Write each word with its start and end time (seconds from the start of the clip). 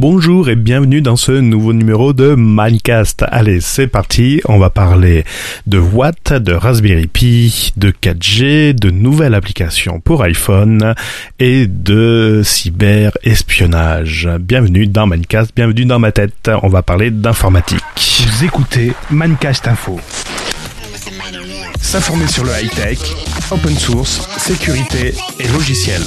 Bonjour 0.00 0.48
et 0.48 0.56
bienvenue 0.56 1.02
dans 1.02 1.16
ce 1.16 1.30
nouveau 1.30 1.74
numéro 1.74 2.14
de 2.14 2.34
Minecast. 2.34 3.22
Allez, 3.28 3.60
c'est 3.60 3.86
parti, 3.86 4.40
on 4.46 4.56
va 4.56 4.70
parler 4.70 5.26
de 5.66 5.76
Watt, 5.78 6.32
de 6.32 6.54
Raspberry 6.54 7.06
Pi, 7.06 7.74
de 7.76 7.90
4G, 7.90 8.72
de 8.72 8.88
nouvelles 8.88 9.34
applications 9.34 10.00
pour 10.00 10.22
iPhone 10.22 10.94
et 11.38 11.66
de 11.66 12.40
cyber-espionnage. 12.42 14.26
Bienvenue 14.40 14.86
dans 14.86 15.06
Minecast, 15.06 15.52
bienvenue 15.54 15.84
dans 15.84 15.98
ma 15.98 16.12
tête, 16.12 16.50
on 16.62 16.68
va 16.68 16.80
parler 16.80 17.10
d'informatique. 17.10 17.84
Écoutez 18.42 18.94
Minecast 19.10 19.68
Info. 19.68 20.00
S'informer 21.78 22.26
sur 22.26 22.44
le 22.44 22.52
high-tech, 22.52 23.00
open 23.50 23.76
source, 23.76 24.26
sécurité 24.38 25.12
et 25.38 25.48
logiciel. 25.48 26.00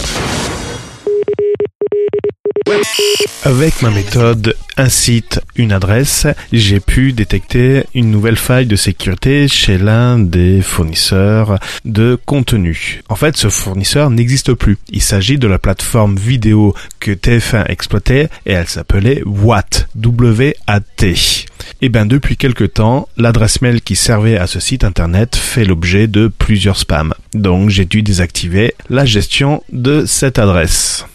Avec 3.43 3.81
ma 3.81 3.89
méthode 3.89 4.55
un 4.77 4.89
site, 4.89 5.41
une 5.55 5.71
adresse, 5.71 6.25
j'ai 6.51 6.79
pu 6.79 7.13
détecter 7.13 7.83
une 7.93 8.09
nouvelle 8.09 8.37
faille 8.37 8.65
de 8.65 8.75
sécurité 8.75 9.47
chez 9.47 9.77
l'un 9.77 10.17
des 10.17 10.61
fournisseurs 10.61 11.59
de 11.85 12.17
contenu. 12.25 13.01
En 13.09 13.15
fait, 13.15 13.37
ce 13.37 13.49
fournisseur 13.49 14.09
n'existe 14.09 14.53
plus. 14.53 14.77
Il 14.89 15.01
s'agit 15.01 15.37
de 15.37 15.47
la 15.47 15.59
plateforme 15.59 16.15
vidéo 16.15 16.73
que 16.99 17.11
TF1 17.11 17.65
exploitait 17.67 18.29
et 18.45 18.53
elle 18.53 18.67
s'appelait 18.67 19.21
Watt, 19.25 19.87
W-A-T. 19.95 21.15
Et 21.81 21.89
bien 21.89 22.05
depuis 22.05 22.37
quelque 22.37 22.63
temps, 22.63 23.07
l'adresse 23.17 23.61
mail 23.61 23.81
qui 23.81 23.95
servait 23.95 24.37
à 24.37 24.47
ce 24.47 24.59
site 24.59 24.83
internet 24.83 25.35
fait 25.35 25.65
l'objet 25.65 26.07
de 26.07 26.27
plusieurs 26.27 26.77
spams. 26.77 27.13
Donc 27.33 27.69
j'ai 27.69 27.85
dû 27.85 28.01
désactiver 28.01 28.73
la 28.89 29.05
gestion 29.05 29.63
de 29.71 30.05
cette 30.05 30.39
adresse. 30.39 31.05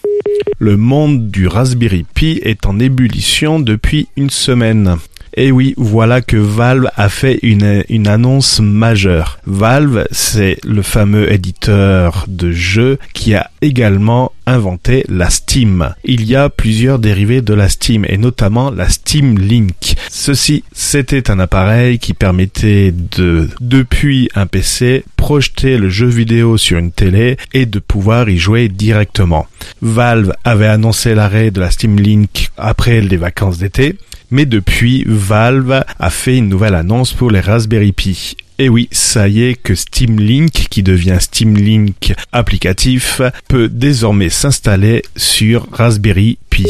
Le 0.59 0.77
monde 0.77 1.31
du 1.31 1.47
Raspberry 1.47 2.05
Pi 2.15 2.41
est 2.43 2.67
en 2.67 2.79
ébullition 2.79 3.61
depuis 3.61 4.09
une 4.17 4.31
semaine. 4.31 4.97
Et 5.41 5.53
oui, 5.53 5.73
voilà 5.77 6.21
que 6.21 6.37
Valve 6.37 6.91
a 6.97 7.09
fait 7.09 7.39
une, 7.43 7.85
une 7.89 8.09
annonce 8.09 8.59
majeure. 8.59 9.39
Valve, 9.47 10.05
c'est 10.11 10.57
le 10.67 10.83
fameux 10.83 11.33
éditeur 11.33 12.25
de 12.27 12.51
jeux 12.51 12.99
qui 13.15 13.37
a 13.37 13.49
également 13.63 14.33
inventé 14.47 15.05
la 15.09 15.31
Steam. 15.31 15.95
Il 16.05 16.25
y 16.25 16.35
a 16.35 16.49
plusieurs 16.49 16.99
dérivés 16.99 17.41
de 17.41 17.55
la 17.55 17.69
Steam 17.69 18.05
et 18.09 18.19
notamment 18.19 18.73
la 18.73 18.89
Steam 18.89 19.39
Link. 19.39 19.95
Ceci, 20.11 20.65
c'était 20.73 21.31
un 21.31 21.39
appareil 21.39 22.01
qui 22.01 22.15
permettait 22.15 22.93
de, 22.93 23.49
depuis 23.61 24.31
un 24.35 24.47
PC, 24.47 25.05
projeter 25.17 25.79
le 25.79 25.89
jeu 25.89 26.09
vidéo 26.09 26.57
sur 26.57 26.79
une 26.79 26.91
télé 26.91 27.37
et 27.53 27.67
de 27.67 27.79
pouvoir 27.79 28.29
y 28.29 28.39
jouer 28.39 28.69
directement. 28.69 29.47
Valve 29.83 30.33
avait 30.43 30.67
annoncé 30.67 31.15
l'arrêt 31.15 31.53
de 31.53 31.61
la 31.61 31.71
Steam 31.71 31.97
Link 31.97 32.51
après 32.57 33.01
les 33.03 33.17
vacances 33.17 33.59
d'été 33.59 33.97
mais 34.31 34.47
depuis, 34.47 35.05
Valve 35.07 35.85
a 35.99 36.11
fait 36.11 36.37
une 36.37 36.49
nouvelle 36.49 36.75
annonce 36.75 37.13
pour 37.13 37.31
les 37.31 37.41
Raspberry 37.41 37.93
Pi. 37.93 38.37
Et 38.59 38.69
oui, 38.69 38.89
ça 38.91 39.29
y 39.29 39.45
est 39.45 39.55
que 39.55 39.75
Steam 39.75 40.19
Link, 40.19 40.51
qui 40.69 40.83
devient 40.83 41.19
Steam 41.21 41.57
Link 41.57 42.13
applicatif, 42.33 43.23
peut 43.47 43.69
désormais 43.69 44.31
s'installer 44.31 45.05
sur 45.17 45.69
Raspberry 45.71 46.39
Pi. 46.51 46.67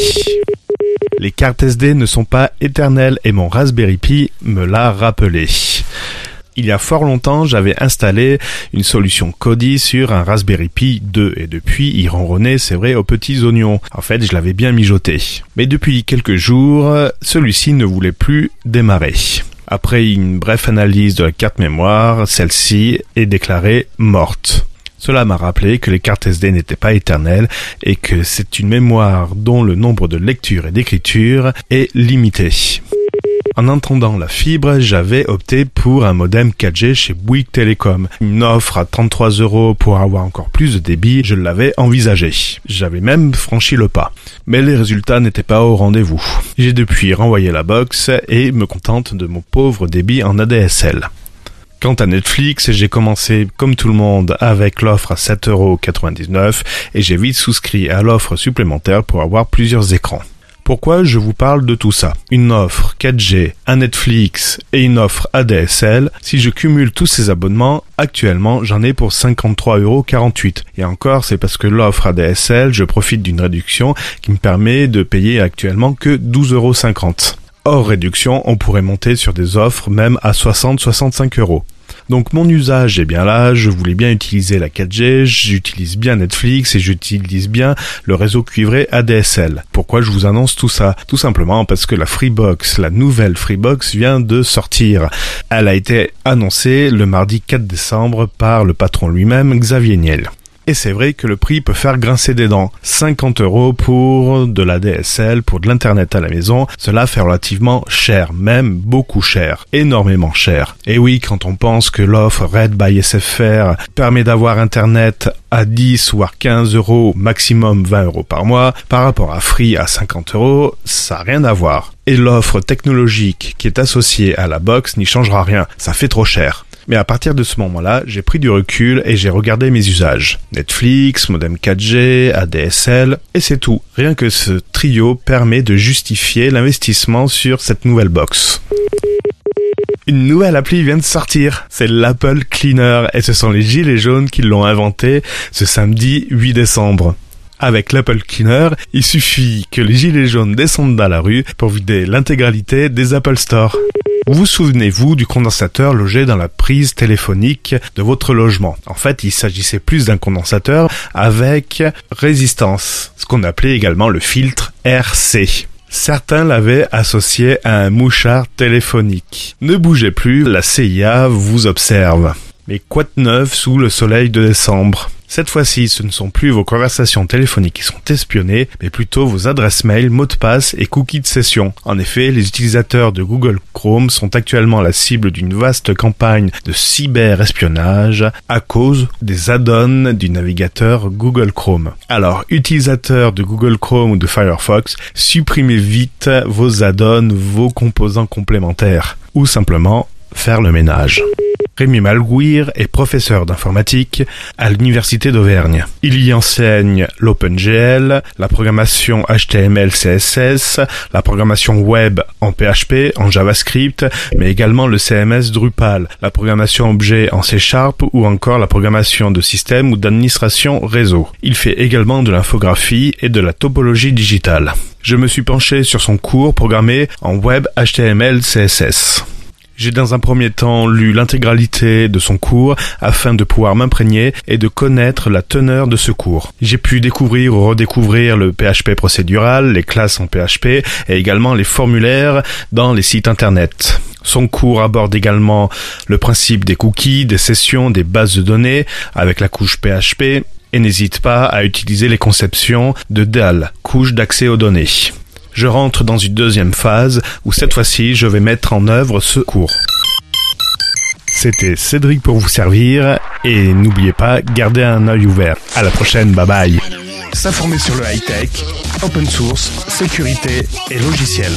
Les 1.19 1.33
cartes 1.33 1.63
SD 1.63 1.95
ne 1.95 2.07
sont 2.07 2.25
pas 2.25 2.53
éternelles 2.61 3.19
et 3.25 3.33
mon 3.33 3.49
Raspberry 3.49 3.97
Pi 3.97 4.31
me 4.43 4.67
l'a 4.67 4.93
rappelé. 4.93 5.49
Il 6.59 6.67
y 6.67 6.73
a 6.73 6.79
fort 6.79 7.05
longtemps, 7.05 7.45
j'avais 7.45 7.81
installé 7.81 8.41
une 8.73 8.83
solution 8.83 9.31
Kodi 9.31 9.79
sur 9.79 10.13
un 10.13 10.25
Raspberry 10.25 10.69
Pi 10.69 11.01
2 11.05 11.35
et 11.37 11.47
depuis, 11.47 11.93
il 11.95 12.09
ronronnait, 12.09 12.59
c'est 12.59 12.75
vrai, 12.75 12.97
aux 12.97 13.05
petits 13.05 13.45
oignons. 13.45 13.81
En 13.93 14.01
fait, 14.01 14.27
je 14.27 14.33
l'avais 14.33 14.55
bien 14.55 14.73
mijoté. 14.73 15.23
Mais 15.55 15.67
depuis 15.67 16.03
quelques 16.03 16.35
jours, 16.35 16.93
celui-ci 17.23 17.75
ne 17.75 17.85
voulait 17.85 18.11
plus 18.11 18.51
démarrer. 18.65 19.15
Après 19.69 20.11
une 20.11 20.41
brève 20.41 20.65
analyse 20.67 21.15
de 21.15 21.23
la 21.23 21.31
carte 21.31 21.61
mémoire, 21.61 22.27
celle-ci 22.27 23.03
est 23.15 23.27
déclarée 23.27 23.87
morte. 23.99 24.67
Cela 24.99 25.25
m'a 25.25 25.37
rappelé 25.37 25.79
que 25.79 25.93
les 25.93 26.01
cartes 26.01 26.27
SD 26.27 26.51
n'étaient 26.51 26.75
pas 26.75 26.93
éternelles 26.93 27.49
et 27.85 27.95
que 27.95 28.25
c'est 28.25 28.59
une 28.59 28.67
mémoire 28.67 29.37
dont 29.37 29.63
le 29.63 29.77
nombre 29.77 30.09
de 30.09 30.17
lectures 30.17 30.67
et 30.67 30.73
d'écritures 30.73 31.53
est 31.71 31.95
limité. 31.95 32.51
En 33.59 33.67
entendant 33.67 34.17
la 34.17 34.29
fibre, 34.29 34.79
j'avais 34.79 35.27
opté 35.27 35.65
pour 35.65 36.07
un 36.07 36.13
modem 36.13 36.53
4G 36.57 36.95
chez 36.95 37.13
Bouygues 37.13 37.51
Telecom. 37.51 38.07
Une 38.21 38.45
offre 38.45 38.79
à 38.79 38.85
33 38.85 39.31
euros 39.31 39.75
pour 39.75 39.99
avoir 39.99 40.23
encore 40.23 40.49
plus 40.49 40.75
de 40.75 40.79
débit, 40.79 41.23
je 41.25 41.35
l'avais 41.35 41.75
envisagé. 41.77 42.31
J'avais 42.67 43.01
même 43.01 43.35
franchi 43.35 43.75
le 43.75 43.89
pas. 43.89 44.13
Mais 44.47 44.63
les 44.63 44.77
résultats 44.77 45.19
n'étaient 45.19 45.43
pas 45.43 45.65
au 45.65 45.75
rendez-vous. 45.75 46.23
J'ai 46.57 46.73
depuis 46.73 47.15
renvoyé 47.15 47.51
la 47.51 47.65
box 47.65 48.13
et 48.29 48.53
me 48.53 48.65
contente 48.65 49.17
de 49.17 49.27
mon 49.27 49.41
pauvre 49.41 49.89
débit 49.89 50.23
en 50.23 50.39
ADSL. 50.39 51.09
Quant 51.81 51.95
à 51.95 52.07
Netflix, 52.07 52.71
j'ai 52.71 52.89
commencé 52.89 53.49
comme 53.57 53.75
tout 53.75 53.89
le 53.89 53.95
monde 53.95 54.37
avec 54.39 54.83
l'offre 54.83 55.11
à 55.11 55.17
7,99€ 55.17 56.63
et 56.95 57.03
j'ai 57.03 57.17
vite 57.17 57.35
souscrit 57.35 57.91
à 57.91 58.03
l'offre 58.03 58.37
supplémentaire 58.37 59.03
pour 59.03 59.21
avoir 59.21 59.47
plusieurs 59.47 59.93
écrans. 59.93 60.23
Pourquoi 60.69 61.03
je 61.03 61.19
vous 61.19 61.33
parle 61.33 61.65
de 61.65 61.75
tout 61.75 61.93
ça? 61.93 62.13
Une 62.31 62.53
offre 62.53 62.95
4G, 63.01 63.55
un 63.67 63.77
Netflix 63.77 64.59
et 64.75 64.83
une 64.83 64.99
offre 64.99 65.27
ADSL, 65.33 66.11
si 66.21 66.39
je 66.39 66.51
cumule 66.51 66.93
tous 66.93 67.07
ces 67.07 67.31
abonnements, 67.31 67.85
actuellement 67.97 68.63
j'en 68.65 68.83
ai 68.83 68.93
pour 68.93 69.11
53,48€. 69.11 70.65
Et 70.77 70.85
encore, 70.85 71.25
c'est 71.25 71.39
parce 71.39 71.57
que 71.57 71.69
l'offre 71.69 72.09
ADSL, 72.09 72.75
je 72.75 72.85
profite 72.85 73.23
d'une 73.23 73.41
réduction 73.41 73.95
qui 74.21 74.31
me 74.31 74.37
permet 74.37 74.89
de 74.89 75.03
payer 75.03 75.41
actuellement 75.41 75.95
que 75.95 76.19
12,50€. 76.19 77.37
Hors 77.65 77.89
réduction, 77.89 78.43
on 78.45 78.59
pourrait 78.59 78.83
monter 78.83 79.17
sur 79.17 79.33
des 79.33 79.57
offres 79.57 79.89
même 79.89 80.19
à 80.23 80.33
60-65 80.33 81.41
euros. 81.41 81.65
Donc 82.09 82.33
mon 82.33 82.49
usage 82.49 82.99
est 82.99 83.05
bien 83.05 83.25
là, 83.25 83.55
je 83.55 83.69
voulais 83.71 83.95
bien 83.95 84.11
utiliser 84.11 84.59
la 84.59 84.69
4G, 84.69 85.25
j'utilise 85.25 85.97
bien 85.99 86.17
Netflix 86.17 86.75
et 86.75 86.81
j'utilise 86.81 87.49
bien 87.49 87.75
le 88.05 88.15
réseau 88.15 88.43
cuivré 88.43 88.89
ADSL. 88.93 89.65
Pourquoi 89.73 90.01
je 90.01 90.11
vous 90.11 90.25
annonce 90.25 90.57
tout 90.57 90.69
ça? 90.69 90.97
Tout 91.07 91.19
simplement 91.19 91.65
parce 91.65 91.87
que 91.87 91.95
la 91.95 92.07
Freebox, 92.07 92.79
la 92.79 92.91
nouvelle 92.91 93.37
Freebox 93.37 93.95
vient 93.95 94.21
de 94.21 94.43
sortir. 94.43 95.11
Elle 95.51 95.69
a 95.69 95.75
été 95.75 96.11
annoncée 96.25 96.91
le 96.91 97.05
mardi 97.07 97.41
4 97.41 97.67
décembre 97.67 98.27
par 98.27 98.65
le 98.65 98.75
patron 98.75 99.09
lui-même, 99.09 99.59
Xavier 99.59 99.97
Niel. 99.97 100.31
Et 100.69 100.75
c'est 100.75 100.93
vrai 100.93 101.15
que 101.15 101.27
le 101.27 101.39
prix 101.39 101.63
peut 101.63 101.73
faire 101.73 101.97
grincer 101.97 102.35
des 102.35 102.47
dents. 102.47 102.71
50 102.83 103.41
euros 103.41 103.73
pour 103.73 104.47
de 104.47 104.63
la 104.63 104.79
DSL, 104.79 105.43
pour 105.43 105.61
de 105.61 105.67
l'internet 105.67 106.15
à 106.15 106.21
la 106.21 106.29
maison, 106.29 106.67
cela 106.77 107.07
fait 107.07 107.23
relativement 107.23 107.87
cher, 107.89 108.35
même 108.35 108.75
beaucoup 108.75 109.23
cher, 109.23 109.65
énormément 109.73 110.35
cher. 110.35 110.77
Et 110.85 110.99
oui, 110.99 111.21
quand 111.21 111.47
on 111.47 111.57
pense 111.57 111.89
que 111.89 112.03
l'offre 112.03 112.45
Red 112.45 112.75
by 112.75 113.03
SFR 113.03 113.77
permet 113.95 114.25
d'avoir 114.25 114.59
internet 114.59 115.31
à 115.51 115.65
10 115.65 116.13
voire 116.13 116.37
15 116.37 116.75
euros, 116.75 117.15
maximum 117.17 117.85
20 117.85 118.05
euros 118.05 118.23
par 118.23 118.45
mois, 118.45 118.75
par 118.91 119.05
rapport 119.05 119.33
à 119.33 119.41
Free 119.41 119.79
à 119.79 119.87
50 119.87 120.35
euros, 120.35 120.75
ça 120.85 121.15
n'a 121.15 121.23
rien 121.23 121.45
à 121.45 121.55
voir. 121.55 121.95
Et 122.05 122.19
l'offre 122.19 122.61
technologique 122.61 123.55
qui 123.57 123.69
est 123.69 123.79
associée 123.79 124.37
à 124.37 124.47
la 124.47 124.59
box 124.59 124.99
n'y 124.99 125.07
changera 125.07 125.45
rien, 125.45 125.67
ça 125.79 125.95
fait 125.95 126.09
trop 126.09 126.27
cher. 126.27 126.67
Mais 126.89 126.97
à 126.97 127.05
partir 127.05 127.35
de 127.35 127.43
ce 127.43 127.61
moment-là, 127.61 128.03
j'ai 128.07 128.23
pris 128.23 128.39
du 128.39 128.49
recul 128.49 129.03
et 129.05 129.15
j'ai 129.15 129.29
regardé 129.29 129.71
mes 129.71 129.87
usages. 129.87 130.39
Netflix, 130.53 131.29
modem 131.29 131.57
4G, 131.57 132.33
ADSL, 132.33 133.19
et 133.35 133.41
c'est 133.41 133.59
tout. 133.59 133.83
Rien 133.95 134.15
que 134.15 134.31
ce 134.31 134.61
trio 134.73 135.15
permet 135.15 135.61
de 135.61 135.77
justifier 135.77 136.51
l'investissement 136.51 137.29
sur 137.29 137.61
cette 137.61 137.85
nouvelle 137.85 138.09
box. 138.09 138.63
Une 140.07 140.27
nouvelle 140.27 140.57
appli 140.57 140.83
vient 140.83 140.97
de 140.97 141.03
sortir, 141.03 141.67
c'est 141.69 141.87
l'Apple 141.87 142.45
Cleaner, 142.49 143.09
et 143.13 143.21
ce 143.21 143.35
sont 143.35 143.51
les 143.51 143.61
gilets 143.61 143.99
jaunes 143.99 144.31
qui 144.31 144.41
l'ont 144.41 144.65
inventé 144.65 145.23
ce 145.53 145.67
samedi 145.67 146.27
8 146.31 146.55
décembre. 146.55 147.15
Avec 147.61 147.93
l'Apple 147.93 148.21
Cleaner, 148.21 148.71
il 148.93 149.03
suffit 149.03 149.67
que 149.71 149.81
les 149.81 149.95
gilets 149.95 150.27
jaunes 150.27 150.55
descendent 150.55 150.97
dans 150.97 151.09
la 151.09 151.21
rue 151.21 151.45
pour 151.57 151.71
vider 151.71 152.07
l'intégralité 152.07 152.89
des 152.89 153.15
Apple 153.15 153.37
Store. 153.37 153.77
Vous 154.29 154.47
souvenez-vous 154.47 155.17
du 155.17 155.27
condensateur 155.27 155.95
logé 155.95 156.27
dans 156.27 156.37
la 156.37 156.49
prise 156.49 156.95
téléphonique 156.95 157.75
de 157.97 158.03
votre 158.03 158.35
logement? 158.35 158.77
En 158.87 158.95
fait, 158.95 159.25
il 159.25 159.33
s'agissait 159.33 159.79
plus 159.79 160.05
d'un 160.05 160.19
condensateur 160.19 160.91
avec 161.15 161.83
résistance, 162.13 163.13
ce 163.17 163.25
qu'on 163.25 163.43
appelait 163.43 163.75
également 163.75 164.09
le 164.09 164.21
filtre 164.21 164.73
RC. 164.85 165.67
Certains 165.89 166.45
l'avaient 166.45 166.87
associé 166.93 167.59
à 167.67 167.81
un 167.81 167.91
mouchard 167.91 168.45
téléphonique. 168.57 169.57
Ne 169.63 169.77
bougez 169.77 170.11
plus, 170.11 170.45
la 170.45 170.61
CIA 170.63 171.29
vous 171.29 171.67
observe. 171.67 172.35
Mais 172.69 172.83
quoi 172.87 173.05
de 173.05 173.23
neuf 173.23 173.55
sous 173.55 173.79
le 173.79 173.89
soleil 173.89 174.29
de 174.29 174.47
décembre? 174.47 175.11
Cette 175.27 175.49
fois-ci, 175.49 175.89
ce 175.89 176.03
ne 176.03 176.11
sont 176.11 176.29
plus 176.29 176.51
vos 176.51 176.65
conversations 176.65 177.27
téléphoniques 177.27 177.75
qui 177.75 177.83
sont 177.83 178.01
espionnées, 178.11 178.69
mais 178.83 178.91
plutôt 178.91 179.27
vos 179.27 179.49
adresses 179.49 179.85
mail, 179.85 180.11
mots 180.11 180.27
de 180.27 180.35
passe 180.35 180.75
et 180.77 180.85
cookies 180.85 181.21
de 181.21 181.27
session. 181.27 181.73
En 181.85 181.99
effet, 181.99 182.31
les 182.31 182.47
utilisateurs 182.47 183.13
de 183.13 183.23
Google 183.23 183.59
Chrome 183.73 184.11
sont 184.11 184.37
actuellement 184.37 184.83
la 184.83 184.93
cible 184.93 185.31
d'une 185.31 185.55
vaste 185.55 185.95
campagne 185.95 186.51
de 186.67 186.73
cyber-espionnage 186.73 188.27
à 188.51 188.61
cause 188.61 189.09
des 189.23 189.49
add-ons 189.49 190.13
du 190.13 190.29
navigateur 190.29 191.09
Google 191.09 191.53
Chrome. 191.53 191.93
Alors, 192.11 192.45
utilisateurs 192.51 193.33
de 193.33 193.43
Google 193.43 193.79
Chrome 193.79 194.11
ou 194.11 194.17
de 194.17 194.27
Firefox, 194.27 194.97
supprimez 195.15 195.77
vite 195.77 196.29
vos 196.45 196.83
add-ons, 196.83 197.29
vos 197.33 197.71
composants 197.71 198.27
complémentaires, 198.27 199.17
ou 199.33 199.47
simplement 199.47 200.07
faire 200.35 200.61
le 200.61 200.73
ménage. 200.73 201.23
Rémi 201.79 202.01
Malguir 202.01 202.73
est 202.75 202.89
professeur 202.89 203.47
d'informatique 203.47 204.25
à 204.57 204.69
l'Université 204.69 205.31
d'Auvergne. 205.31 205.85
Il 206.03 206.21
y 206.25 206.33
enseigne 206.33 207.07
l'OpenGL, 207.21 208.23
la 208.37 208.49
programmation 208.49 209.25
HTML, 209.29 209.91
CSS, 209.91 210.81
la 211.13 211.23
programmation 211.23 211.81
web 211.81 212.21
en 212.41 212.51
PHP, 212.51 213.13
en 213.17 213.31
JavaScript, 213.31 214.05
mais 214.37 214.51
également 214.51 214.89
le 214.89 214.99
CMS 214.99 215.53
Drupal, 215.53 216.09
la 216.21 216.33
programmation 216.33 216.91
objet 216.91 217.33
en 217.33 217.43
C 217.43 217.61
Sharp 217.61 218.03
ou 218.13 218.27
encore 218.27 218.59
la 218.59 218.67
programmation 218.67 219.31
de 219.31 219.41
système 219.41 219.93
ou 219.93 219.97
d'administration 219.97 220.85
réseau. 220.85 221.29
Il 221.43 221.55
fait 221.55 221.81
également 221.81 222.25
de 222.25 222.33
l'infographie 222.33 223.15
et 223.21 223.29
de 223.29 223.41
la 223.41 223.53
topologie 223.53 224.13
digitale. 224.13 224.75
Je 225.01 225.15
me 225.15 225.29
suis 225.29 225.43
penché 225.43 225.85
sur 225.85 226.01
son 226.01 226.19
cours 226.19 226.55
programmé 226.55 227.09
en 227.23 227.37
web 227.37 227.69
HTML, 227.77 228.41
CSS. 228.41 229.25
J'ai 229.79 229.93
dans 229.93 230.13
un 230.13 230.19
premier 230.19 230.51
temps 230.51 230.89
lu 230.89 231.13
l'intégralité 231.13 232.09
de 232.09 232.19
son 232.19 232.37
cours 232.37 232.75
afin 233.01 233.33
de 233.33 233.45
pouvoir 233.45 233.77
m'imprégner 233.77 234.33
et 234.49 234.59
de 234.59 234.67
connaître 234.67 235.31
la 235.31 235.41
teneur 235.41 235.87
de 235.87 235.95
ce 235.95 236.11
cours. 236.11 236.53
J'ai 236.61 236.79
pu 236.79 237.01
découvrir 237.01 237.55
ou 237.55 237.65
redécouvrir 237.65 238.37
le 238.37 238.53
PHP 238.53 238.97
procédural, 238.97 239.73
les 239.73 239.85
classes 239.85 240.19
en 240.19 240.27
PHP 240.27 240.67
et 240.67 241.17
également 241.17 241.55
les 241.55 241.63
formulaires 241.63 242.43
dans 242.73 242.93
les 242.93 243.03
sites 243.03 243.29
internet. 243.29 244.01
Son 244.25 244.49
cours 244.49 244.83
aborde 244.83 245.15
également 245.15 245.71
le 246.09 246.19
principe 246.19 246.65
des 246.65 246.75
cookies, 246.75 247.25
des 247.25 247.39
sessions, 247.39 247.91
des 247.91 248.03
bases 248.03 248.35
de 248.35 248.43
données 248.43 248.85
avec 249.15 249.39
la 249.39 249.49
couche 249.49 249.77
PHP 249.77 250.43
et 250.73 250.79
n'hésite 250.81 251.21
pas 251.21 251.45
à 251.45 251.63
utiliser 251.63 252.09
les 252.09 252.19
conceptions 252.19 252.95
de 253.11 253.23
DAL, 253.23 253.73
couche 253.85 254.13
d'accès 254.13 254.49
aux 254.49 254.57
données 254.57 254.89
je 255.59 255.67
rentre 255.67 256.05
dans 256.05 256.19
une 256.19 256.35
deuxième 256.35 256.73
phase 256.73 257.21
où 257.45 257.53
cette 257.53 257.75
fois-ci 257.75 258.15
je 258.15 258.29
vais 258.29 258.39
mettre 258.39 258.73
en 258.73 258.87
œuvre 258.87 259.19
ce 259.19 259.41
cours. 259.41 259.73
C'était 261.27 261.75
Cédric 261.75 262.23
pour 262.23 262.39
vous 262.39 262.49
servir 262.49 263.19
et 263.43 263.73
n'oubliez 263.73 264.13
pas, 264.13 264.41
gardez 264.41 264.85
un 264.85 265.09
œil 265.09 265.27
ouvert. 265.27 265.57
À 265.75 265.83
la 265.83 265.91
prochaine, 265.91 266.31
bye 266.31 266.47
bye. 266.47 266.81
S'informer 267.33 267.79
sur 267.79 267.97
le 267.97 268.05
high-tech, 268.05 268.51
open 269.03 269.27
source, 269.27 269.73
sécurité 269.89 270.65
et 270.93 270.99
logiciel. 271.01 271.51